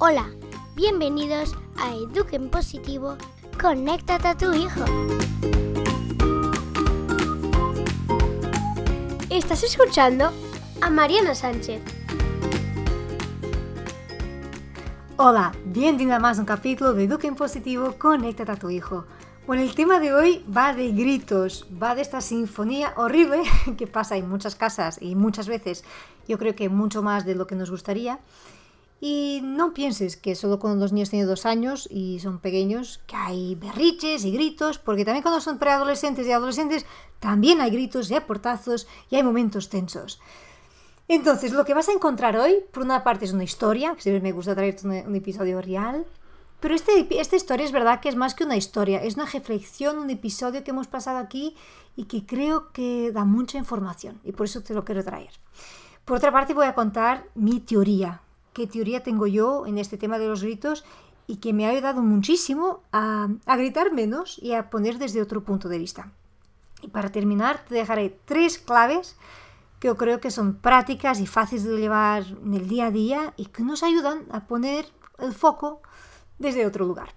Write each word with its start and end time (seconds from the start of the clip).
Hola, 0.00 0.30
bienvenidos 0.76 1.56
a 1.76 1.92
Eduquen 1.92 2.50
Positivo, 2.50 3.16
conéctate 3.60 4.28
a 4.28 4.36
tu 4.36 4.54
hijo. 4.54 4.84
Estás 9.28 9.64
escuchando 9.64 10.30
a 10.80 10.90
Mariana 10.90 11.34
Sánchez. 11.34 11.82
Hola, 15.16 15.50
bienvenida 15.64 16.14
a 16.14 16.20
más 16.20 16.38
un 16.38 16.44
capítulo 16.44 16.92
de 16.92 17.02
Eduquen 17.02 17.34
Positivo, 17.34 17.96
conéctate 17.98 18.52
a 18.52 18.56
tu 18.56 18.70
hijo. 18.70 19.04
Bueno, 19.48 19.64
el 19.64 19.74
tema 19.74 19.98
de 19.98 20.14
hoy 20.14 20.44
va 20.56 20.74
de 20.74 20.92
gritos, 20.92 21.66
va 21.82 21.96
de 21.96 22.02
esta 22.02 22.20
sinfonía 22.20 22.92
horrible 22.96 23.42
que 23.76 23.88
pasa 23.88 24.16
en 24.16 24.28
muchas 24.28 24.54
casas 24.54 25.02
y 25.02 25.16
muchas 25.16 25.48
veces, 25.48 25.82
yo 26.28 26.38
creo 26.38 26.54
que 26.54 26.68
mucho 26.68 27.02
más 27.02 27.26
de 27.26 27.34
lo 27.34 27.48
que 27.48 27.56
nos 27.56 27.68
gustaría. 27.68 28.20
Y 29.00 29.40
no 29.44 29.74
pienses 29.74 30.16
que 30.16 30.34
solo 30.34 30.58
cuando 30.58 30.80
los 30.80 30.92
niños 30.92 31.10
tienen 31.10 31.28
dos 31.28 31.46
años 31.46 31.88
y 31.90 32.18
son 32.18 32.40
pequeños, 32.40 33.00
que 33.06 33.14
hay 33.14 33.54
berriches 33.54 34.24
y 34.24 34.32
gritos, 34.32 34.78
porque 34.78 35.04
también 35.04 35.22
cuando 35.22 35.40
son 35.40 35.58
preadolescentes 35.58 36.26
y 36.26 36.32
adolescentes, 36.32 36.84
también 37.20 37.60
hay 37.60 37.70
gritos 37.70 38.10
y 38.10 38.14
hay 38.14 38.20
portazos 38.20 38.88
y 39.08 39.16
hay 39.16 39.22
momentos 39.22 39.68
tensos. 39.68 40.20
Entonces, 41.06 41.52
lo 41.52 41.64
que 41.64 41.74
vas 41.74 41.88
a 41.88 41.92
encontrar 41.92 42.36
hoy, 42.36 42.56
por 42.72 42.82
una 42.82 43.04
parte 43.04 43.24
es 43.24 43.32
una 43.32 43.44
historia, 43.44 43.94
que 43.94 44.02
siempre 44.02 44.20
me 44.20 44.32
gusta 44.32 44.54
traerte 44.54 44.86
un, 44.86 45.14
episodio 45.14 45.62
real, 45.62 46.04
pero 46.60 46.74
este, 46.74 47.06
esta 47.18 47.36
historia 47.36 47.64
es 47.64 47.72
verdad 47.72 48.00
que 48.00 48.08
es 48.08 48.16
más 48.16 48.34
que 48.34 48.44
una 48.44 48.56
historia, 48.56 49.02
es 49.02 49.14
una 49.14 49.24
reflexión, 49.24 49.98
un 49.98 50.10
episodio 50.10 50.64
que 50.64 50.72
hemos 50.72 50.88
pasado 50.88 51.18
aquí 51.18 51.56
y 51.96 52.04
que 52.04 52.26
creo 52.26 52.72
que 52.72 53.10
da 53.12 53.24
mucha 53.24 53.58
información 53.58 54.20
y 54.22 54.32
por 54.32 54.46
eso 54.46 54.60
te 54.62 54.74
lo 54.74 54.84
quiero 54.84 55.02
traer. 55.02 55.30
Por 56.04 56.18
otra 56.18 56.32
parte 56.32 56.52
voy 56.52 56.66
a 56.66 56.74
contar 56.74 57.24
mi 57.34 57.60
teoría, 57.60 58.22
qué 58.58 58.66
teoría 58.66 59.04
tengo 59.04 59.28
yo 59.28 59.66
en 59.66 59.78
este 59.78 59.96
tema 59.96 60.18
de 60.18 60.26
los 60.26 60.42
gritos 60.42 60.84
y 61.28 61.36
que 61.36 61.52
me 61.52 61.64
ha 61.64 61.70
ayudado 61.70 62.02
muchísimo 62.02 62.82
a, 62.90 63.28
gritar 63.46 63.92
menos 63.92 64.36
y 64.42 64.52
a 64.54 64.68
poner 64.68 64.98
desde 64.98 65.22
otro 65.22 65.44
punto 65.44 65.68
de 65.68 65.78
vista. 65.78 66.10
Y 66.82 66.88
para 66.88 67.12
terminar 67.12 67.64
te 67.68 67.76
dejaré 67.76 68.18
tres 68.24 68.58
claves 68.58 69.16
que 69.78 69.86
yo 69.86 69.96
creo 69.96 70.18
que 70.18 70.32
son 70.32 70.56
prácticas 70.56 71.20
y 71.20 71.26
fáciles 71.26 71.64
de 71.64 71.78
llevar 71.78 72.24
en 72.26 72.54
el 72.54 72.68
día 72.68 72.86
a 72.86 72.90
día 72.90 73.34
y 73.36 73.46
que 73.46 73.62
nos 73.62 73.84
ayudan 73.84 74.24
a 74.32 74.46
poner 74.48 74.86
el 75.18 75.32
foco 75.32 75.80
desde 76.40 76.66
otro 76.66 76.84
lugar. 76.84 77.14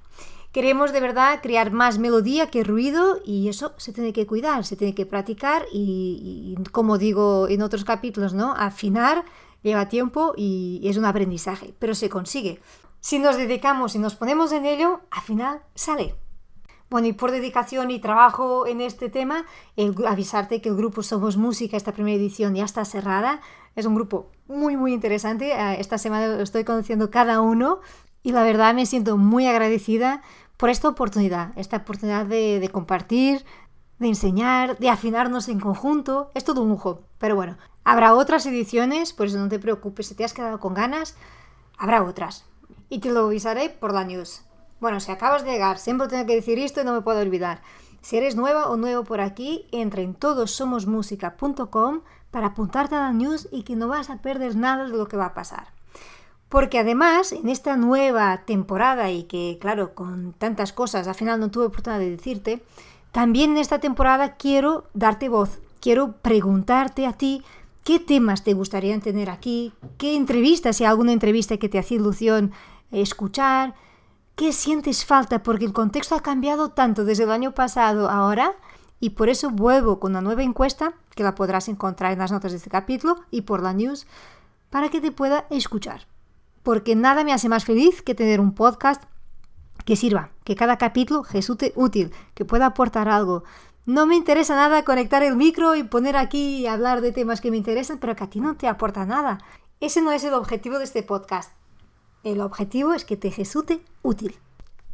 Queremos 0.51 0.91
de 0.91 0.99
verdad 0.99 1.39
crear 1.41 1.71
más 1.71 1.97
melodía 1.97 2.51
que 2.51 2.63
ruido 2.63 3.19
y 3.25 3.49
eso 3.49 3.73
se 3.77 3.93
tiene 3.93 4.13
que 4.13 4.27
cuidar, 4.27 4.63
se 4.63 4.75
tiene 4.75 4.93
que 4.93 5.07
practicar 5.07 5.65
y, 5.71 6.55
y 6.55 6.63
como 6.69 6.99
digo 6.99 7.47
en 7.47 7.63
otros 7.63 7.83
capítulos, 7.83 8.33
¿no? 8.33 8.53
Afinar 8.53 9.25
lleva 9.63 9.89
tiempo 9.89 10.33
y 10.35 10.81
es 10.85 10.97
un 10.97 11.05
aprendizaje, 11.05 11.73
pero 11.79 11.95
se 11.95 12.09
consigue. 12.09 12.59
Si 12.99 13.17
nos 13.17 13.35
dedicamos 13.37 13.95
y 13.95 13.99
nos 13.99 14.15
ponemos 14.15 14.51
en 14.51 14.65
ello, 14.65 15.01
al 15.09 15.21
final 15.23 15.61
sale. 15.73 16.15
Bueno, 16.91 17.07
y 17.07 17.13
por 17.13 17.31
dedicación 17.31 17.89
y 17.89 17.99
trabajo 17.99 18.67
en 18.67 18.81
este 18.81 19.09
tema, 19.09 19.45
el, 19.77 19.95
avisarte 20.05 20.61
que 20.61 20.69
el 20.69 20.75
grupo 20.75 21.03
Somos 21.03 21.37
Música, 21.37 21.77
esta 21.77 21.93
primera 21.93 22.17
edición 22.17 22.53
ya 22.53 22.65
está 22.65 22.83
cerrada. 22.83 23.39
Es 23.77 23.85
un 23.85 23.95
grupo 23.95 24.29
muy, 24.47 24.75
muy 24.75 24.93
interesante. 24.93 25.53
Esta 25.79 25.97
semana 25.97 26.27
lo 26.27 26.43
estoy 26.43 26.65
conociendo 26.65 27.09
cada 27.09 27.39
uno 27.39 27.79
y 28.23 28.33
la 28.33 28.43
verdad 28.43 28.75
me 28.75 28.85
siento 28.85 29.17
muy 29.17 29.47
agradecida 29.47 30.21
por 30.57 30.69
esta 30.69 30.89
oportunidad, 30.89 31.57
esta 31.57 31.77
oportunidad 31.77 32.25
de, 32.25 32.59
de, 32.59 32.69
compartir, 32.69 33.45
de 33.97 34.09
enseñar, 34.09 34.77
de 34.77 34.89
afinarnos 34.89 35.47
en 35.47 35.61
conjunto. 35.61 36.29
Es 36.33 36.43
todo 36.43 36.61
un 36.61 36.69
lujo. 36.69 37.03
Pero 37.19 37.37
bueno, 37.37 37.57
habrá 37.83 38.13
otras 38.13 38.45
ediciones, 38.45 39.13
por 39.13 39.27
eso 39.27 39.37
no 39.37 39.49
te 39.49 39.59
preocupes, 39.59 40.07
si 40.07 40.15
te 40.15 40.23
has 40.23 40.33
quedado 40.33 40.59
con 40.59 40.73
ganas, 40.73 41.15
habrá 41.77 42.03
otras. 42.03 42.45
Y 42.89 42.99
te 42.99 43.11
lo 43.11 43.25
avisaré 43.25 43.69
por 43.69 43.93
la 43.93 44.03
news. 44.03 44.43
Bueno, 44.79 44.99
si 44.99 45.11
acabas 45.11 45.43
de 45.43 45.51
llegar, 45.51 45.77
siempre 45.77 46.07
tengo 46.07 46.25
que 46.25 46.35
decir 46.35 46.59
esto 46.59 46.81
y 46.81 46.83
no 46.83 46.93
me 46.93 47.01
puedo 47.01 47.19
olvidar. 47.19 47.61
Si 48.01 48.17
eres 48.17 48.35
nueva 48.35 48.67
o 48.67 48.77
nuevo 48.77 49.03
por 49.03 49.21
aquí, 49.21 49.67
entra 49.71 50.01
en 50.01 50.15
todosomosmusica.com 50.15 52.01
para 52.31 52.47
apuntarte 52.47 52.95
a 52.95 53.01
la 53.01 53.13
news 53.13 53.47
y 53.51 53.63
que 53.63 53.75
no 53.75 53.87
vas 53.87 54.09
a 54.09 54.21
perder 54.21 54.55
nada 54.55 54.85
de 54.85 54.97
lo 54.97 55.07
que 55.07 55.17
va 55.17 55.27
a 55.27 55.33
pasar. 55.33 55.67
Porque 56.49 56.79
además, 56.79 57.31
en 57.31 57.47
esta 57.47 57.77
nueva 57.77 58.41
temporada, 58.45 59.11
y 59.11 59.23
que 59.23 59.57
claro, 59.61 59.93
con 59.93 60.33
tantas 60.33 60.73
cosas 60.73 61.07
al 61.07 61.15
final 61.15 61.39
no 61.39 61.51
tuve 61.51 61.67
oportunidad 61.67 61.99
de 61.99 62.09
decirte, 62.09 62.63
también 63.11 63.51
en 63.51 63.57
esta 63.57 63.79
temporada 63.79 64.35
quiero 64.35 64.85
darte 64.93 65.29
voz, 65.29 65.59
quiero 65.79 66.13
preguntarte 66.21 67.05
a 67.05 67.13
ti 67.13 67.43
qué 67.83 67.99
temas 67.99 68.43
te 68.43 68.53
gustaría 68.53 68.99
tener 68.99 69.29
aquí, 69.29 69.73
qué 69.97 70.15
entrevistas, 70.15 70.77
si 70.77 70.83
hay 70.83 70.89
alguna 70.89 71.13
entrevista 71.13 71.57
que 71.57 71.69
te 71.69 71.79
hacía 71.79 71.97
ilusión 71.97 72.51
escuchar, 72.91 73.75
qué 74.35 74.53
sientes 74.53 75.05
falta, 75.05 75.43
porque 75.43 75.65
el 75.65 75.73
contexto 75.73 76.15
ha 76.15 76.21
cambiado 76.21 76.69
tanto 76.69 77.05
desde 77.05 77.23
el 77.23 77.31
año 77.31 77.53
pasado 77.53 78.09
a 78.09 78.17
ahora, 78.17 78.53
y 78.99 79.11
por 79.11 79.29
eso 79.29 79.49
vuelvo 79.49 79.99
con 79.99 80.11
una 80.11 80.21
nueva 80.21 80.43
encuesta, 80.43 80.93
que 81.15 81.23
la 81.23 81.35
podrás 81.35 81.67
encontrar 81.67 82.13
en 82.13 82.19
las 82.19 82.31
notas 82.31 82.51
de 82.51 82.57
este 82.57 82.69
capítulo 82.69 83.15
y 83.31 83.41
por 83.41 83.63
la 83.63 83.73
news, 83.73 84.05
para 84.69 84.89
que 84.89 85.01
te 85.01 85.11
pueda 85.11 85.47
escuchar. 85.49 86.07
Porque 86.63 86.95
nada 86.95 87.23
me 87.23 87.33
hace 87.33 87.49
más 87.49 87.65
feliz 87.65 88.01
que 88.03 88.13
tener 88.13 88.39
un 88.39 88.53
podcast 88.53 89.03
que 89.85 89.95
sirva, 89.95 90.29
que 90.43 90.55
cada 90.55 90.77
capítulo 90.77 91.23
resulte 91.31 91.73
útil, 91.75 92.11
que 92.35 92.45
pueda 92.45 92.67
aportar 92.67 93.09
algo. 93.09 93.43
No 93.87 94.05
me 94.05 94.15
interesa 94.15 94.55
nada 94.55 94.83
conectar 94.83 95.23
el 95.23 95.35
micro 95.35 95.73
y 95.75 95.81
poner 95.81 96.15
aquí 96.15 96.57
y 96.57 96.67
hablar 96.67 97.01
de 97.01 97.11
temas 97.11 97.41
que 97.41 97.49
me 97.49 97.57
interesan, 97.57 97.97
pero 97.97 98.15
que 98.15 98.23
a 98.23 98.29
ti 98.29 98.39
no 98.39 98.55
te 98.55 98.67
aporta 98.67 99.07
nada. 99.07 99.39
Ese 99.79 100.03
no 100.03 100.11
es 100.11 100.23
el 100.23 100.35
objetivo 100.35 100.77
de 100.77 100.83
este 100.83 101.01
podcast. 101.01 101.51
El 102.23 102.41
objetivo 102.41 102.93
es 102.93 103.05
que 103.05 103.17
te 103.17 103.31
resulte 103.31 103.83
útil. 104.03 104.37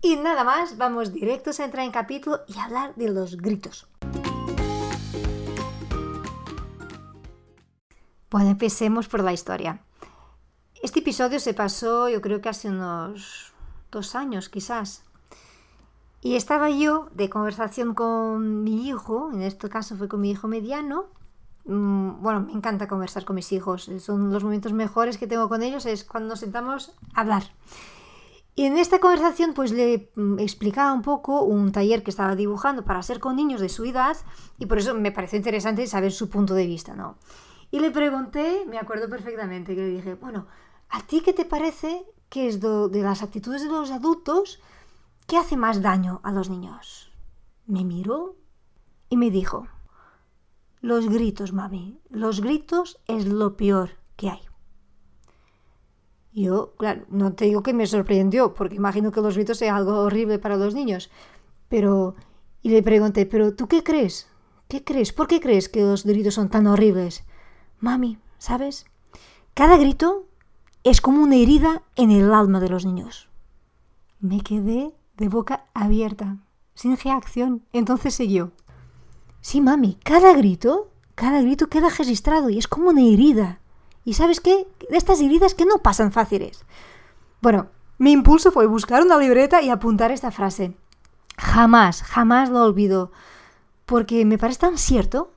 Y 0.02 0.16
nada 0.16 0.46
más, 0.46 0.78
vamos 0.78 1.12
directos 1.12 1.60
a 1.60 1.66
entrar 1.66 1.84
en 1.84 1.92
capítulo 1.92 2.40
y 2.48 2.58
hablar 2.60 2.96
de 2.96 3.10
los 3.10 3.36
gritos. 3.36 3.88
Bueno, 8.30 8.52
empecemos 8.52 9.10
por 9.10 9.22
la 9.22 9.34
historia. 9.34 9.82
Este 10.82 11.00
episodio 11.00 11.42
se 11.42 11.54
pasó 11.54 12.08
yo 12.08 12.22
creo 12.22 12.40
que 12.40 12.48
hace 12.48 12.70
unos 12.70 13.52
dos 13.92 14.16
años 14.16 14.48
quizás. 14.48 15.04
Y 16.28 16.36
estaba 16.36 16.70
yo 16.70 17.08
de 17.14 17.30
conversación 17.30 17.94
con 17.94 18.66
mi 18.66 18.90
hijo, 18.90 19.32
en 19.32 19.42
este 19.44 19.70
caso 19.70 19.96
fue 19.96 20.10
con 20.10 20.20
mi 20.20 20.32
hijo 20.32 20.50
mediano. 20.50 21.06
Mm, 21.64 22.22
bueno, 22.22 22.42
me 22.42 22.52
encanta 22.52 22.90
conversar 22.90 23.24
con 23.24 23.38
mis 23.38 23.54
hijos, 23.54 23.90
son 24.00 24.34
los 24.34 24.44
momentos 24.44 24.74
mejores 24.74 25.18
que 25.18 25.26
tengo 25.26 25.48
con 25.48 25.64
ellos, 25.64 25.86
es 25.86 26.04
cuando 26.04 26.28
nos 26.28 26.42
sentamos 26.42 26.92
a 27.14 27.22
hablar. 27.22 27.44
Y 28.56 28.66
en 28.66 28.76
esta 28.76 29.00
conversación 29.00 29.54
pues 29.54 29.72
le 29.72 30.12
mm, 30.16 30.40
explicaba 30.40 30.92
un 30.92 31.02
poco 31.02 31.44
un 31.44 31.72
taller 31.72 32.04
que 32.04 32.12
estaba 32.12 32.36
dibujando 32.36 32.84
para 32.84 33.00
hacer 33.00 33.22
con 33.22 33.38
niños 33.38 33.62
de 33.62 33.70
su 33.70 33.86
edad 33.86 34.18
y 34.60 34.66
por 34.66 34.80
eso 34.80 34.94
me 34.96 35.14
pareció 35.14 35.38
interesante 35.38 35.88
saber 35.88 36.12
su 36.12 36.30
punto 36.30 36.56
de 36.56 36.68
vista, 36.68 36.94
¿no? 36.94 37.16
Y 37.72 37.80
le 37.80 37.90
pregunté, 37.90 38.66
me 38.68 38.80
acuerdo 38.80 39.08
perfectamente, 39.10 39.76
que 39.76 39.82
le 39.82 39.92
dije, 39.92 40.16
bueno, 40.16 40.46
¿A 40.90 41.02
ti 41.02 41.22
qué 41.22 41.34
te 41.34 41.46
parece 41.46 42.06
que 42.30 42.48
es 42.48 42.60
de 42.60 43.02
las 43.02 43.24
actitudes 43.24 43.64
de 43.64 43.70
los 43.70 43.92
adultos 43.92 44.60
que 45.28 45.38
hace 45.38 45.58
más 45.58 45.82
daño 45.82 46.22
a 46.24 46.32
los 46.32 46.50
niños? 46.50 47.12
Me 47.66 47.84
miró 47.84 48.38
y 49.10 49.18
me 49.18 49.30
dijo, 49.30 49.68
los 50.82 51.10
gritos, 51.10 51.54
mami, 51.54 52.00
los 52.10 52.42
gritos 52.42 53.00
es 53.08 53.28
lo 53.28 53.58
peor 53.58 53.92
que 54.16 54.30
hay. 54.30 54.42
Yo, 56.32 56.76
claro, 56.78 57.06
no 57.10 57.34
te 57.34 57.46
digo 57.46 57.62
que 57.62 57.74
me 57.74 57.88
sorprendió, 57.88 58.54
porque 58.54 58.76
imagino 58.76 59.12
que 59.12 59.22
los 59.22 59.36
gritos 59.36 59.58
sea 59.58 59.76
algo 59.76 60.00
horrible 60.02 60.40
para 60.40 60.56
los 60.58 60.74
niños, 60.74 61.10
pero... 61.68 62.16
Y 62.62 62.70
le 62.70 62.84
pregunté, 62.84 63.26
¿pero 63.26 63.56
tú 63.56 63.68
qué 63.68 63.84
crees? 63.84 64.28
¿Qué 64.68 64.84
crees? 64.84 65.14
¿Por 65.14 65.28
qué 65.28 65.40
crees 65.40 65.70
que 65.70 65.82
los 65.82 66.06
gritos 66.06 66.34
son 66.34 66.50
tan 66.50 66.68
horribles? 66.68 67.24
Mami, 67.80 68.18
¿sabes? 68.38 68.86
Cada 69.54 69.78
grito 69.78 70.28
es 70.84 71.02
como 71.02 71.24
una 71.24 71.36
herida 71.36 71.84
en 71.96 72.12
el 72.12 72.34
alma 72.34 72.60
de 72.60 72.70
los 72.70 72.86
niños. 72.86 73.30
Me 74.20 74.42
quedé 74.42 74.94
de 75.18 75.30
boca 75.30 75.66
abierta, 75.74 76.38
sin 76.74 76.98
reacción. 76.98 77.64
Entonces 77.74 78.14
siguió. 78.14 78.52
Sí, 79.42 79.62
mami, 79.62 79.98
cada 80.04 80.34
grito, 80.34 80.92
cada 81.16 81.42
grito 81.42 81.68
queda 81.68 81.90
registrado 81.90 82.50
y 82.50 82.58
es 82.58 82.68
como 82.68 82.90
una 82.90 83.02
herida. 83.02 83.60
¿Y 84.06 84.14
sabes 84.14 84.40
qué? 84.40 84.68
De 84.90 84.98
estas 84.98 85.20
heridas 85.20 85.54
que 85.54 85.66
no 85.66 85.80
pasan 85.80 86.12
fáciles. 86.12 86.64
Bueno, 87.42 87.68
mi 87.98 88.12
impulso 88.12 88.52
fue 88.52 88.68
buscar 88.68 89.04
una 89.04 89.18
libreta 89.18 89.62
y 89.62 89.70
apuntar 89.70 90.12
esta 90.12 90.32
frase. 90.32 90.76
Jamás, 91.38 92.04
jamás 92.04 92.50
lo 92.50 92.64
olvido, 92.64 93.12
porque 93.86 94.26
me 94.26 94.38
parece 94.38 94.60
tan 94.60 94.78
cierto. 94.78 95.32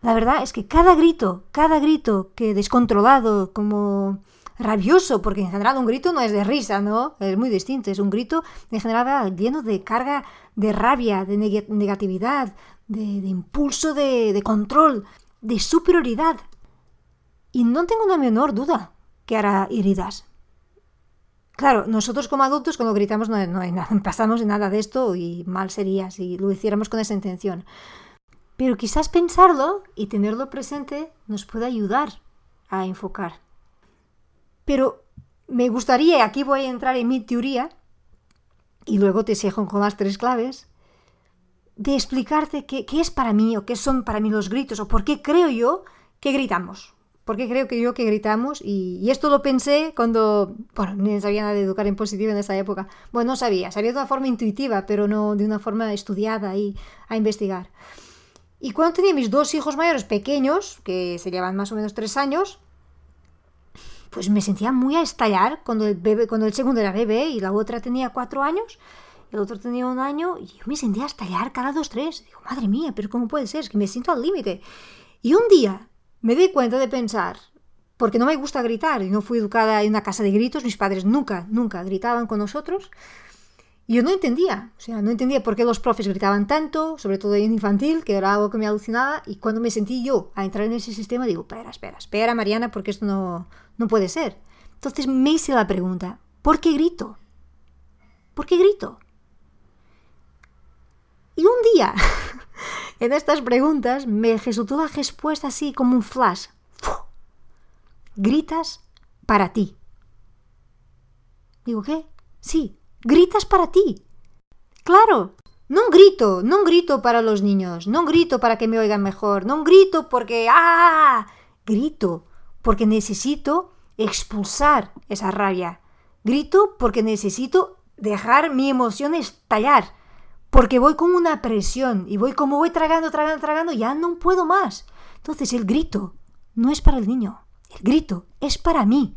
La 0.00 0.14
verdad 0.14 0.42
es 0.42 0.52
que 0.52 0.66
cada 0.66 0.94
grito, 0.94 1.44
cada 1.52 1.78
grito 1.78 2.30
que 2.34 2.54
descontrolado, 2.54 3.52
como 3.52 4.18
rabioso, 4.62 5.20
porque 5.20 5.42
en 5.42 5.50
general 5.50 5.76
un 5.76 5.86
grito 5.86 6.12
no 6.12 6.20
es 6.20 6.32
de 6.32 6.44
risa, 6.44 6.80
¿no? 6.80 7.16
Es 7.20 7.36
muy 7.36 7.50
distinto, 7.50 7.90
es 7.90 7.98
un 7.98 8.10
grito 8.10 8.42
en 8.70 8.80
general 8.80 9.36
lleno 9.36 9.62
de 9.62 9.82
carga 9.82 10.24
de 10.54 10.72
rabia, 10.72 11.24
de 11.24 11.36
neg 11.36 11.68
negatividad, 11.68 12.54
de, 12.88 13.02
impulso 13.02 13.94
de, 13.94 14.40
control, 14.44 15.04
de 15.40 15.58
superioridad. 15.58 16.36
Y 17.52 17.64
no 17.64 17.84
tengo 17.86 18.04
una 18.04 18.16
menor 18.16 18.54
duda 18.54 18.92
que 19.26 19.36
hará 19.36 19.68
heridas. 19.70 20.24
Claro, 21.52 21.86
nosotros 21.86 22.28
como 22.28 22.44
adultos 22.44 22.76
cuando 22.76 22.94
gritamos 22.94 23.28
no, 23.28 23.46
no, 23.46 23.60
no 23.64 24.02
pasamos 24.02 24.40
de 24.40 24.46
nada 24.46 24.70
de 24.70 24.78
esto 24.78 25.14
y 25.14 25.44
mal 25.46 25.70
sería 25.70 26.10
si 26.10 26.38
lo 26.38 26.50
hiciéramos 26.50 26.88
con 26.88 27.00
esa 27.00 27.14
intención. 27.14 27.64
Pero 28.56 28.76
quizás 28.76 29.08
pensarlo 29.08 29.82
y 29.94 30.06
tenerlo 30.06 30.48
presente 30.48 31.12
nos 31.26 31.44
puede 31.44 31.66
ayudar 31.66 32.20
a 32.68 32.86
enfocar. 32.86 33.41
Pero 34.64 35.04
me 35.48 35.68
gustaría, 35.68 36.24
aquí 36.24 36.44
voy 36.44 36.62
a 36.62 36.70
entrar 36.70 36.96
en 36.96 37.08
mi 37.08 37.20
teoría, 37.20 37.70
y 38.84 38.98
luego 38.98 39.24
te 39.24 39.34
sigo 39.34 39.66
con 39.66 39.80
las 39.80 39.96
tres 39.96 40.18
claves, 40.18 40.66
de 41.76 41.94
explicarte 41.94 42.66
qué, 42.66 42.86
es 42.92 43.10
para 43.10 43.32
mí 43.32 43.56
o 43.56 43.64
qué 43.64 43.76
son 43.76 44.04
para 44.04 44.20
mí 44.20 44.30
los 44.30 44.48
gritos 44.48 44.80
o 44.80 44.88
por 44.88 45.04
qué 45.04 45.22
creo 45.22 45.48
yo 45.48 45.84
que 46.20 46.32
gritamos. 46.32 46.94
¿Por 47.24 47.36
qué 47.36 47.48
creo 47.48 47.68
que 47.68 47.80
yo 47.80 47.94
que 47.94 48.04
gritamos? 48.04 48.60
Y, 48.60 48.98
y, 49.00 49.10
esto 49.10 49.30
lo 49.30 49.42
pensé 49.42 49.92
cuando, 49.94 50.56
bueno, 50.74 50.94
ni 50.96 51.20
sabía 51.20 51.42
nada 51.42 51.54
de 51.54 51.62
educar 51.62 51.86
en 51.86 51.94
positivo 51.94 52.32
en 52.32 52.36
esa 52.36 52.56
época. 52.56 52.88
Bueno, 53.12 53.32
no 53.32 53.36
sabía, 53.36 53.70
sabía 53.70 53.92
de 53.92 53.98
una 53.98 54.08
forma 54.08 54.26
intuitiva, 54.26 54.86
pero 54.86 55.06
no 55.06 55.36
de 55.36 55.44
una 55.44 55.60
forma 55.60 55.92
estudiada 55.92 56.56
y 56.56 56.76
a 57.08 57.16
investigar. 57.16 57.70
Y 58.58 58.72
cuando 58.72 58.94
tenía 58.94 59.14
mis 59.14 59.30
dos 59.30 59.54
hijos 59.54 59.76
mayores 59.76 60.02
pequeños, 60.02 60.80
que 60.82 61.18
se 61.20 61.30
llevan 61.30 61.54
más 61.54 61.70
o 61.70 61.76
menos 61.76 61.94
tres 61.94 62.16
años, 62.16 62.58
pues 64.12 64.28
me 64.28 64.42
sentía 64.42 64.72
muy 64.72 64.94
a 64.94 65.00
estallar 65.00 65.62
cuando 65.64 65.86
el, 65.86 65.94
bebé, 65.94 66.26
cuando 66.26 66.46
el 66.46 66.52
segundo 66.52 66.82
era 66.82 66.92
bebé 66.92 67.28
y 67.28 67.40
la 67.40 67.50
otra 67.50 67.80
tenía 67.80 68.10
cuatro 68.10 68.42
años, 68.42 68.78
el 69.32 69.38
otro 69.38 69.58
tenía 69.58 69.86
un 69.86 69.98
año, 69.98 70.36
y 70.38 70.46
yo 70.46 70.64
me 70.66 70.76
sentía 70.76 71.04
a 71.04 71.06
estallar 71.06 71.52
cada 71.52 71.72
dos, 71.72 71.88
tres. 71.88 72.22
Digo, 72.26 72.40
madre 72.48 72.68
mía, 72.68 72.92
pero 72.94 73.08
¿cómo 73.08 73.26
puede 73.26 73.46
ser? 73.46 73.60
Es 73.60 73.70
que 73.70 73.78
me 73.78 73.86
siento 73.86 74.12
al 74.12 74.20
límite. 74.20 74.60
Y 75.22 75.32
un 75.32 75.48
día 75.48 75.88
me 76.20 76.36
di 76.36 76.50
cuenta 76.52 76.78
de 76.78 76.88
pensar, 76.88 77.38
porque 77.96 78.18
no 78.18 78.26
me 78.26 78.36
gusta 78.36 78.60
gritar 78.60 79.02
y 79.02 79.08
no 79.08 79.22
fui 79.22 79.38
educada 79.38 79.82
en 79.82 79.88
una 79.88 80.02
casa 80.02 80.22
de 80.22 80.30
gritos, 80.30 80.62
mis 80.62 80.76
padres 80.76 81.06
nunca, 81.06 81.46
nunca 81.48 81.82
gritaban 81.82 82.26
con 82.26 82.38
nosotros. 82.38 82.90
Y 83.86 83.94
yo 83.94 84.02
no 84.02 84.10
entendía, 84.10 84.72
o 84.76 84.80
sea, 84.80 85.00
no 85.00 85.10
entendía 85.10 85.42
por 85.42 85.56
qué 85.56 85.64
los 85.64 85.80
profes 85.80 86.06
gritaban 86.06 86.46
tanto, 86.46 86.98
sobre 86.98 87.16
todo 87.16 87.34
en 87.34 87.50
infantil, 87.50 88.04
que 88.04 88.14
era 88.14 88.34
algo 88.34 88.50
que 88.50 88.58
me 88.58 88.66
alucinaba, 88.66 89.22
y 89.24 89.36
cuando 89.36 89.62
me 89.62 89.70
sentí 89.70 90.04
yo 90.04 90.32
a 90.34 90.44
entrar 90.44 90.66
en 90.66 90.72
ese 90.72 90.92
sistema, 90.92 91.24
digo, 91.24 91.42
espera, 91.42 91.70
espera, 91.70 91.96
espera, 91.96 92.34
Mariana, 92.34 92.70
porque 92.70 92.90
esto 92.90 93.06
no, 93.06 93.48
no 93.76 93.88
puede 93.88 94.08
ser. 94.08 94.40
Entonces 94.74 95.06
me 95.06 95.30
hice 95.30 95.54
la 95.54 95.66
pregunta, 95.66 96.18
¿por 96.42 96.60
qué 96.60 96.72
grito? 96.72 97.18
¿Por 98.34 98.46
qué 98.46 98.56
grito? 98.56 98.98
Y 101.36 101.44
un 101.44 101.62
día 101.74 101.94
en 103.00 103.12
estas 103.12 103.40
preguntas 103.40 104.06
me 104.06 104.36
resultó 104.36 104.76
la 104.76 104.88
respuesta 104.88 105.48
así 105.48 105.72
como 105.72 105.96
un 105.96 106.02
flash. 106.02 106.46
Gritas 108.16 108.80
para 109.26 109.52
ti. 109.52 109.76
Digo, 111.64 111.82
¿qué? 111.82 112.06
Sí, 112.40 112.76
gritas 113.02 113.46
para 113.46 113.70
ti. 113.70 114.04
Claro, 114.84 115.36
no 115.68 115.82
grito, 115.90 116.42
no 116.42 116.64
grito 116.64 117.02
para 117.02 117.22
los 117.22 117.40
niños, 117.40 117.86
no 117.86 118.04
grito 118.04 118.40
para 118.40 118.58
que 118.58 118.68
me 118.68 118.78
oigan 118.78 119.02
mejor, 119.02 119.46
no 119.46 119.64
grito 119.64 120.08
porque 120.08 120.48
¡ah! 120.50 121.26
Grito 121.64 122.26
porque 122.62 122.86
necesito 122.86 123.72
expulsar 123.98 124.92
esa 125.08 125.30
rabia. 125.30 125.80
Grito 126.24 126.76
porque 126.78 127.02
necesito 127.02 127.78
dejar 127.96 128.54
mi 128.54 128.70
emoción 128.70 129.14
estallar 129.14 129.92
porque 130.52 130.78
voy 130.78 130.96
con 130.96 131.14
una 131.14 131.40
presión 131.40 132.04
y 132.08 132.18
voy 132.18 132.34
como 132.34 132.58
voy 132.58 132.68
tragando, 132.68 133.10
tragando, 133.10 133.40
tragando, 133.40 133.72
ya 133.72 133.94
no 133.94 134.18
puedo 134.18 134.44
más. 134.44 134.84
Entonces 135.16 135.54
el 135.54 135.64
grito 135.64 136.14
no 136.54 136.70
es 136.70 136.82
para 136.82 136.98
el 136.98 137.08
niño, 137.08 137.40
el 137.70 137.78
grito 137.80 138.26
es 138.38 138.58
para 138.58 138.84
mí. 138.84 139.16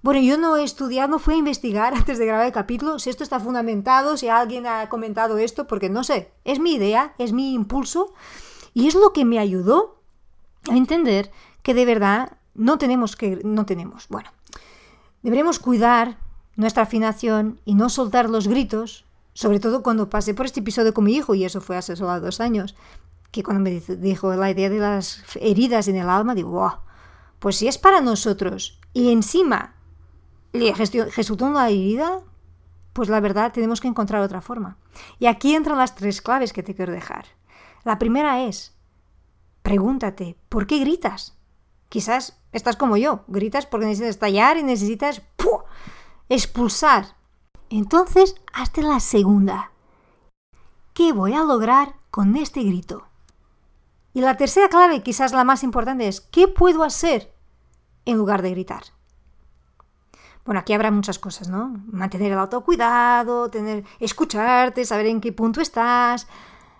Bueno, 0.00 0.20
yo 0.20 0.38
no 0.38 0.56
he 0.56 0.64
estudiado, 0.64 1.08
no 1.08 1.18
fui 1.18 1.34
a 1.34 1.36
investigar 1.36 1.92
antes 1.96 2.18
de 2.18 2.24
grabar 2.24 2.46
el 2.46 2.52
capítulo 2.52 2.98
si 2.98 3.10
esto 3.10 3.22
está 3.22 3.38
fundamentado, 3.38 4.16
si 4.16 4.28
alguien 4.28 4.66
ha 4.66 4.88
comentado 4.88 5.36
esto, 5.36 5.66
porque 5.66 5.90
no 5.90 6.04
sé, 6.04 6.32
es 6.44 6.58
mi 6.58 6.72
idea, 6.72 7.14
es 7.18 7.32
mi 7.32 7.52
impulso 7.52 8.14
y 8.72 8.88
es 8.88 8.94
lo 8.94 9.12
que 9.12 9.26
me 9.26 9.38
ayudó 9.38 10.00
a 10.70 10.76
entender 10.76 11.30
que 11.62 11.74
de 11.74 11.84
verdad 11.84 12.38
no 12.56 12.78
tenemos 12.78 13.16
que, 13.16 13.40
no 13.44 13.66
tenemos, 13.66 14.08
bueno, 14.08 14.30
deberemos 15.22 15.58
cuidar 15.58 16.18
nuestra 16.56 16.84
afinación 16.84 17.60
y 17.64 17.74
no 17.74 17.88
soltar 17.88 18.30
los 18.30 18.48
gritos 18.48 19.06
sobre 19.36 19.60
todo 19.60 19.82
cuando 19.82 20.08
pasé 20.08 20.32
por 20.32 20.46
este 20.46 20.60
episodio 20.60 20.94
con 20.94 21.04
mi 21.04 21.14
hijo, 21.14 21.34
y 21.34 21.44
eso 21.44 21.60
fue 21.60 21.76
hace 21.76 21.94
solo 21.94 22.18
dos 22.20 22.40
años, 22.40 22.74
que 23.30 23.42
cuando 23.42 23.62
me 23.62 23.80
dijo 23.80 24.34
la 24.34 24.50
idea 24.50 24.70
de 24.70 24.78
las 24.78 25.22
heridas 25.38 25.88
en 25.88 25.96
el 25.96 26.08
alma, 26.08 26.34
digo, 26.34 26.52
wow, 26.52 26.78
pues 27.38 27.56
si 27.56 27.68
es 27.68 27.76
para 27.76 28.00
nosotros 28.00 28.80
y 28.94 29.12
encima 29.12 29.74
le 30.54 30.72
resultó 30.72 31.44
una 31.44 31.68
herida, 31.68 32.20
pues 32.94 33.10
la 33.10 33.20
verdad 33.20 33.52
tenemos 33.52 33.82
que 33.82 33.88
encontrar 33.88 34.22
otra 34.22 34.40
forma. 34.40 34.78
Y 35.18 35.26
aquí 35.26 35.54
entran 35.54 35.76
las 35.76 35.94
tres 35.94 36.22
claves 36.22 36.54
que 36.54 36.62
te 36.62 36.74
quiero 36.74 36.92
dejar. 36.92 37.26
La 37.84 37.98
primera 37.98 38.42
es, 38.44 38.74
pregúntate, 39.60 40.38
¿por 40.48 40.66
qué 40.66 40.78
gritas? 40.78 41.35
Quizás 41.88 42.38
estás 42.52 42.76
como 42.76 42.96
yo, 42.96 43.24
gritas 43.28 43.66
porque 43.66 43.86
necesitas 43.86 44.10
estallar 44.10 44.56
y 44.56 44.62
necesitas 44.62 45.22
expulsar 46.28 47.16
entonces, 47.70 48.36
hazte 48.52 48.82
la 48.82 49.00
segunda. 49.00 49.72
¿Qué 50.94 51.12
voy 51.12 51.34
a 51.34 51.42
lograr 51.42 51.96
con 52.10 52.36
este 52.36 52.62
grito? 52.62 53.08
Y 54.14 54.20
la 54.20 54.36
tercera 54.36 54.68
clave, 54.68 55.02
quizás 55.02 55.32
la 55.32 55.44
más 55.44 55.62
importante, 55.62 56.08
es 56.08 56.20
¿qué 56.20 56.48
puedo 56.48 56.84
hacer 56.84 57.34
en 58.04 58.16
lugar 58.16 58.42
de 58.42 58.50
gritar? 58.50 58.84
Bueno, 60.44 60.60
aquí 60.60 60.72
habrá 60.72 60.92
muchas 60.92 61.18
cosas, 61.18 61.48
¿no? 61.48 61.74
Mantener 61.86 62.32
el 62.32 62.38
autocuidado, 62.38 63.50
tener, 63.50 63.84
escucharte, 63.98 64.84
saber 64.84 65.06
en 65.06 65.20
qué 65.20 65.32
punto 65.32 65.60
estás, 65.60 66.28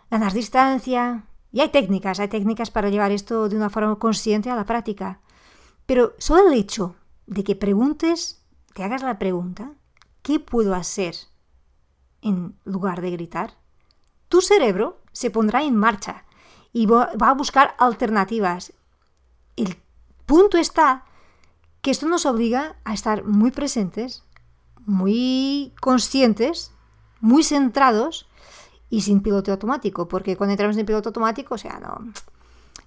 ganar 0.08 0.32
distancia. 0.32 1.24
Y 1.56 1.62
hay 1.62 1.70
técnicas, 1.70 2.20
hay 2.20 2.28
técnicas 2.28 2.70
para 2.70 2.90
llevar 2.90 3.12
esto 3.12 3.48
de 3.48 3.56
una 3.56 3.70
forma 3.70 3.98
consciente 3.98 4.50
a 4.50 4.56
la 4.56 4.66
práctica. 4.66 5.20
Pero 5.86 6.12
solo 6.18 6.48
el 6.48 6.52
hecho 6.52 6.96
de 7.26 7.44
que 7.44 7.56
preguntes, 7.56 8.44
te 8.74 8.84
hagas 8.84 9.02
la 9.02 9.18
pregunta, 9.18 9.72
¿qué 10.20 10.38
puedo 10.38 10.74
hacer 10.74 11.14
en 12.20 12.58
lugar 12.66 13.00
de 13.00 13.10
gritar? 13.10 13.54
Tu 14.28 14.42
cerebro 14.42 15.00
se 15.12 15.30
pondrá 15.30 15.62
en 15.62 15.76
marcha 15.76 16.26
y 16.74 16.84
va 16.84 17.08
a 17.18 17.32
buscar 17.32 17.74
alternativas. 17.78 18.74
El 19.56 19.78
punto 20.26 20.58
está 20.58 21.06
que 21.80 21.90
esto 21.90 22.06
nos 22.06 22.26
obliga 22.26 22.76
a 22.84 22.92
estar 22.92 23.24
muy 23.24 23.50
presentes, 23.50 24.24
muy 24.84 25.72
conscientes, 25.80 26.74
muy 27.20 27.42
centrados 27.42 28.28
y 28.88 29.02
sin 29.02 29.20
piloto 29.20 29.52
automático, 29.52 30.08
porque 30.08 30.36
cuando 30.36 30.52
entramos 30.52 30.76
en 30.76 30.86
piloto 30.86 31.08
automático, 31.08 31.54
o 31.54 31.58
sea, 31.58 31.78
no... 31.80 32.12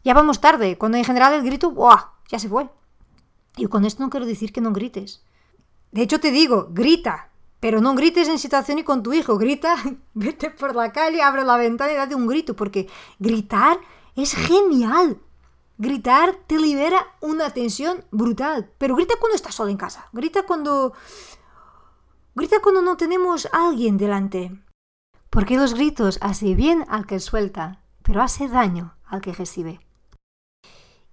Ya 0.04 0.14
vamos 0.14 0.40
tarde, 0.40 0.78
cuando 0.78 0.98
en 0.98 1.04
general 1.04 1.34
el 1.34 1.44
grito, 1.44 1.72
¡buah! 1.72 2.12
Ya 2.30 2.40
se 2.40 2.48
fue. 2.48 2.70
Y 3.58 3.68
con 3.68 3.86
esto 3.86 4.04
no 4.04 4.10
quiero 4.10 4.26
decir 4.26 4.54
que 4.54 4.62
no 4.62 4.72
grites. 4.72 5.24
De 5.92 6.02
hecho 6.02 6.20
te 6.20 6.32
digo, 6.32 6.70
grita, 6.72 7.30
pero 7.60 7.82
no 7.82 7.96
grites 7.96 8.30
en 8.30 8.40
situación 8.40 8.80
y 8.80 8.84
con 8.84 9.04
tu 9.04 9.14
hijo. 9.14 9.38
Grita, 9.38 9.76
vete 10.14 10.50
por 10.50 10.76
la 10.76 10.92
calle, 10.92 11.22
abre 11.22 11.44
la 11.44 11.58
ventana 11.58 11.92
y 11.92 11.96
date 11.96 12.16
un 12.16 12.28
grito, 12.28 12.56
porque 12.56 12.88
gritar 13.18 13.80
es 14.16 14.34
genial. 14.34 15.20
Gritar 15.78 16.36
te 16.48 16.58
libera 16.58 17.06
una 17.22 17.52
tensión 17.52 18.06
brutal. 18.12 18.72
Pero 18.78 18.96
grita 18.96 19.16
cuando 19.20 19.36
estás 19.36 19.56
solo 19.56 19.70
en 19.70 19.78
casa. 19.78 20.10
Grita 20.12 20.44
cuando. 20.44 20.94
Grita 22.36 22.62
cuando 22.62 22.82
no 22.82 22.98
tenemos 22.98 23.48
alguien 23.52 23.98
delante. 23.98 24.52
Porque 25.30 25.58
los 25.58 25.74
gritos 25.76 26.18
hacen 26.22 26.58
bien 26.58 26.86
al 26.90 27.06
que 27.06 27.20
suelta, 27.20 27.82
pero 28.04 28.22
hace 28.22 28.48
daño 28.48 28.96
al 29.06 29.22
que 29.22 29.34
recibe. 29.34 29.80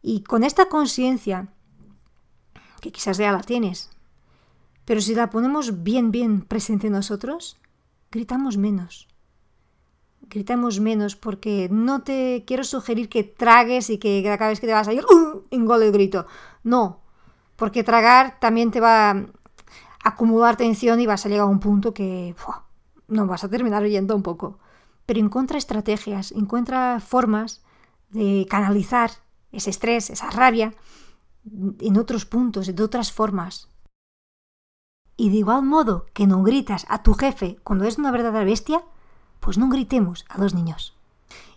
Y 0.01 0.23
con 0.23 0.45
esta 0.45 0.69
conciencia, 0.69 1.49
que 2.81 2.93
quizás 2.93 3.19
ya 3.19 3.33
la 3.33 3.41
tienes, 3.41 3.91
pero 4.85 5.01
si 5.01 5.15
la 5.15 5.31
ponemos 5.31 5.83
bien, 5.83 6.13
bien 6.13 6.43
presente 6.43 6.87
en 6.87 6.95
nosotros, 6.95 7.59
gritamos 8.11 8.57
menos. 8.57 9.09
Gritamos 10.23 10.81
menos 10.81 11.17
porque 11.17 11.69
no 11.71 12.03
te 12.03 12.45
quiero 12.47 12.65
sugerir 12.65 13.09
que 13.09 13.25
tragues 13.25 13.91
y 13.91 13.99
que 13.99 14.23
cada 14.25 14.49
vez 14.49 14.61
que 14.61 14.67
te 14.67 14.73
vas 14.73 14.89
a 14.89 14.93
ir, 14.93 15.05
¡uh! 15.05 15.45
engole 15.51 15.87
el 15.87 15.93
grito. 15.93 16.27
No, 16.63 17.01
porque 17.57 17.85
tragar 17.85 18.39
también 18.41 18.71
te 18.71 18.81
va 18.81 19.11
a 19.11 19.27
acumular 20.05 20.57
tensión 20.57 21.01
y 21.01 21.07
vas 21.07 21.27
a 21.27 21.29
llegar 21.29 21.47
a 21.47 21.51
un 21.51 21.61
punto 21.61 21.93
que 21.93 22.35
no 23.09 23.27
vas 23.27 23.45
a 23.45 23.49
terminar 23.49 23.83
oyendo 23.83 24.15
un 24.17 24.23
poco. 24.23 24.59
Pero 25.07 25.21
encuentra 25.21 25.59
estrategias, 25.59 26.33
encuentra 26.33 27.01
formas 27.01 27.63
de 28.11 28.47
canalizar 28.49 29.11
ese 29.53 29.71
estrés, 29.71 30.11
esa 30.11 30.31
rabia 30.31 30.75
en 31.81 31.97
otros 31.97 32.27
puntos, 32.27 32.75
de 32.75 32.83
otras 32.83 33.13
formas. 33.13 33.69
Y 35.17 35.31
de 35.31 35.37
igual 35.37 35.63
modo 35.63 36.07
que 36.13 36.27
no 36.27 36.43
gritas 36.43 36.87
a 36.89 37.03
tu 37.03 37.15
jefe 37.15 37.59
cuando 37.63 37.85
es 37.85 37.99
una 37.99 38.11
verdadera 38.11 38.45
bestia, 38.45 38.83
pues 39.41 39.57
no 39.57 39.69
gritemos 39.69 40.25
a 40.29 40.39
los 40.39 40.55
niños. 40.55 40.95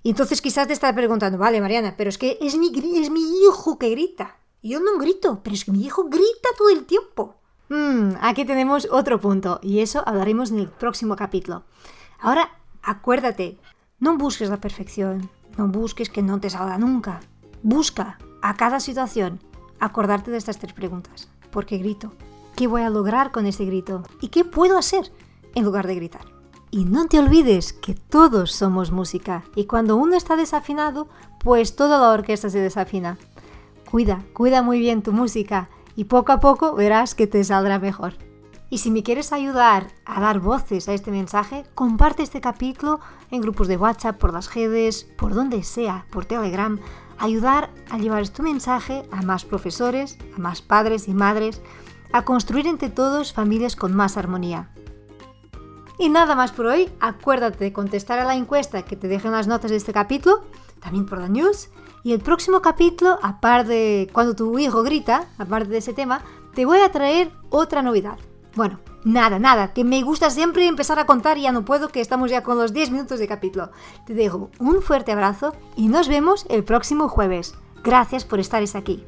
Y 0.03 0.12
entonces 0.12 0.41
quizás 0.41 0.68
te 0.68 0.74
estás 0.74 0.94
preguntando, 0.94 1.38
vale, 1.38 1.60
Mariana, 1.60 1.96
pero 1.98 2.10
es 2.10 2.18
que 2.18 2.38
es 2.41 2.58
mi, 2.58 2.72
es 2.98 3.10
mi 3.10 3.22
hijo 3.44 3.77
que 3.77 3.89
grita. 3.89 4.38
yo 4.62 4.79
no 4.79 4.98
grito, 4.98 5.41
pero 5.44 5.56
es 5.56 5.65
que 5.65 5.72
mi 5.72 5.84
hijo 5.84 6.06
grita 6.06 6.50
todo 6.58 6.70
el 6.70 6.86
tiempo. 6.86 7.38
Mm, 7.70 8.16
aquí 8.22 8.46
tenemos 8.46 8.88
otro 8.92 9.20
punto 9.20 9.60
y 9.62 9.80
eso 9.80 10.02
hablaremos 10.08 10.52
en 10.52 10.60
el 10.60 10.70
próximo 10.70 11.16
capítulo. 11.16 11.64
Ahora, 12.20 12.50
acuérdate, 12.82 13.60
no 14.00 14.18
busques 14.18 14.50
la 14.50 14.60
perfección, 14.60 15.30
no 15.58 15.68
busques 15.68 16.10
que 16.10 16.24
no 16.24 16.40
te 16.40 16.50
salga 16.50 16.78
nunca. 16.78 17.20
Busca 17.62 18.18
a 18.42 18.56
cada 18.56 18.80
situación 18.80 19.40
acordarte 19.80 20.32
de 20.32 20.38
estas 20.38 20.58
tres 20.58 20.74
preguntas. 20.74 21.30
¿Por 21.52 21.66
qué 21.66 21.78
grito? 21.78 22.14
¿Qué 22.56 22.68
voy 22.68 22.82
a 22.82 22.90
lograr 22.90 23.32
con 23.32 23.46
este 23.46 23.66
grito? 23.66 24.04
¿Y 24.20 24.30
qué 24.30 24.46
puedo 24.46 24.78
hacer 24.78 25.12
en 25.54 25.64
lugar 25.64 25.86
de 25.86 25.96
gritar? 25.96 26.26
Y 26.72 26.86
no 26.86 27.08
te 27.08 27.20
olvides 27.20 27.74
que 27.74 27.94
todos 27.96 28.52
somos 28.52 28.92
música 28.92 29.44
y 29.56 29.66
cuando 29.66 29.96
uno 29.96 30.16
está 30.16 30.36
desafinado, 30.36 31.08
pues 31.40 31.76
toda 31.76 32.00
la 32.00 32.10
orquesta 32.10 32.50
se 32.50 32.60
desafina. 32.60 33.18
Cuida, 33.90 34.24
cuida 34.34 34.62
muy 34.62 34.80
bien 34.80 35.02
tu 35.02 35.12
música 35.12 35.70
y 36.00 36.06
poco 36.06 36.32
a 36.32 36.39
poco 36.39 36.75
verás 36.75 37.13
que 37.13 37.27
te 37.27 37.44
saldrá 37.44 37.77
mejor. 37.77 38.13
Y 38.70 38.77
si 38.77 38.89
me 38.89 39.03
quieres 39.03 39.34
ayudar 39.34 39.88
a 40.06 40.22
dar 40.22 40.39
voces 40.39 40.88
a 40.88 40.94
este 40.94 41.12
mensaje, 41.12 41.65
comparte 41.75 42.24
este 42.24 42.39
capítulo 42.39 43.01
en 43.32 43.41
grupos 43.41 43.68
de 43.68 43.75
WhatsApp, 43.75 44.18
por 44.18 44.32
las 44.32 44.56
redes, 44.56 45.03
por 45.18 45.34
donde 45.34 45.62
sea, 45.62 46.06
por 46.10 46.24
Telegram. 46.24 46.79
Ayudar 47.18 47.70
a 47.89 47.98
llevar 47.98 48.29
tu 48.29 48.44
mensaje 48.44 49.03
a 49.12 49.24
más 49.24 49.44
profesores, 49.44 50.18
a 50.38 50.39
más 50.39 50.62
padres 50.62 51.10
y 51.10 51.13
madres, 51.13 51.62
a 52.13 52.24
construir 52.24 52.65
entre 52.68 52.89
todos 52.89 53.34
familias 53.34 53.75
con 53.75 53.94
más 53.94 54.15
armonía. 54.15 54.72
Y 55.98 56.08
nada 56.08 56.34
más 56.34 56.53
por 56.53 56.68
hoy, 56.68 56.89
acuérdate 57.01 57.62
de 57.62 57.74
contestar 57.74 58.20
a 58.20 58.24
la 58.24 58.36
encuesta 58.36 58.84
que 58.84 58.96
te 58.96 59.10
dejen 59.10 59.34
las 59.34 59.48
notas 59.48 59.70
de 59.70 59.75
este 59.75 59.91
capítulo, 59.91 60.46
también 60.79 61.06
por 61.06 61.18
la 61.18 61.27
news, 61.27 61.68
y 62.03 62.13
el 62.13 62.20
próximo 62.20 62.62
capítulo, 62.62 63.20
aparte 63.22 63.70
de 63.70 64.10
cuando 64.13 64.36
tu 64.36 64.58
hijo 64.58 64.84
grita, 64.84 65.29
aparte 65.38 65.70
de 65.70 65.79
ese 65.79 65.94
tema, 65.94 66.24
te 66.53 66.65
voy 66.65 66.79
a 66.79 66.91
traer 66.91 67.32
otra 67.50 67.82
novedad. 67.82 68.18
Bueno, 68.56 68.79
nada, 69.03 69.39
nada, 69.39 69.74
que 69.74 69.84
me 69.84 70.01
gusta 70.01 70.29
siempre 70.29 70.68
empezar 70.68 71.00
a 71.00 71.06
contar 71.06 71.38
y 71.38 71.44
ya 71.44 71.51
no 71.51 71.65
puedo, 71.65 71.89
que 71.89 72.01
estamos 72.01 72.32
ya 72.32 72.44
con 72.44 72.58
los 72.58 72.74
10 72.74 72.91
minutos 72.91 73.20
de 73.20 73.27
capítulo. 73.27 73.72
Te 74.06 74.13
dejo 74.13 74.50
un 74.60 74.82
fuerte 74.82 75.12
abrazo 75.12 75.53
y 75.75 75.88
nos 75.88 76.08
vemos 76.08 76.46
el 76.50 76.63
próximo 76.63 77.10
jueves. 77.10 77.56
Gracias 77.84 78.25
por 78.25 78.39
estar 78.39 78.63
aquí. 78.75 79.06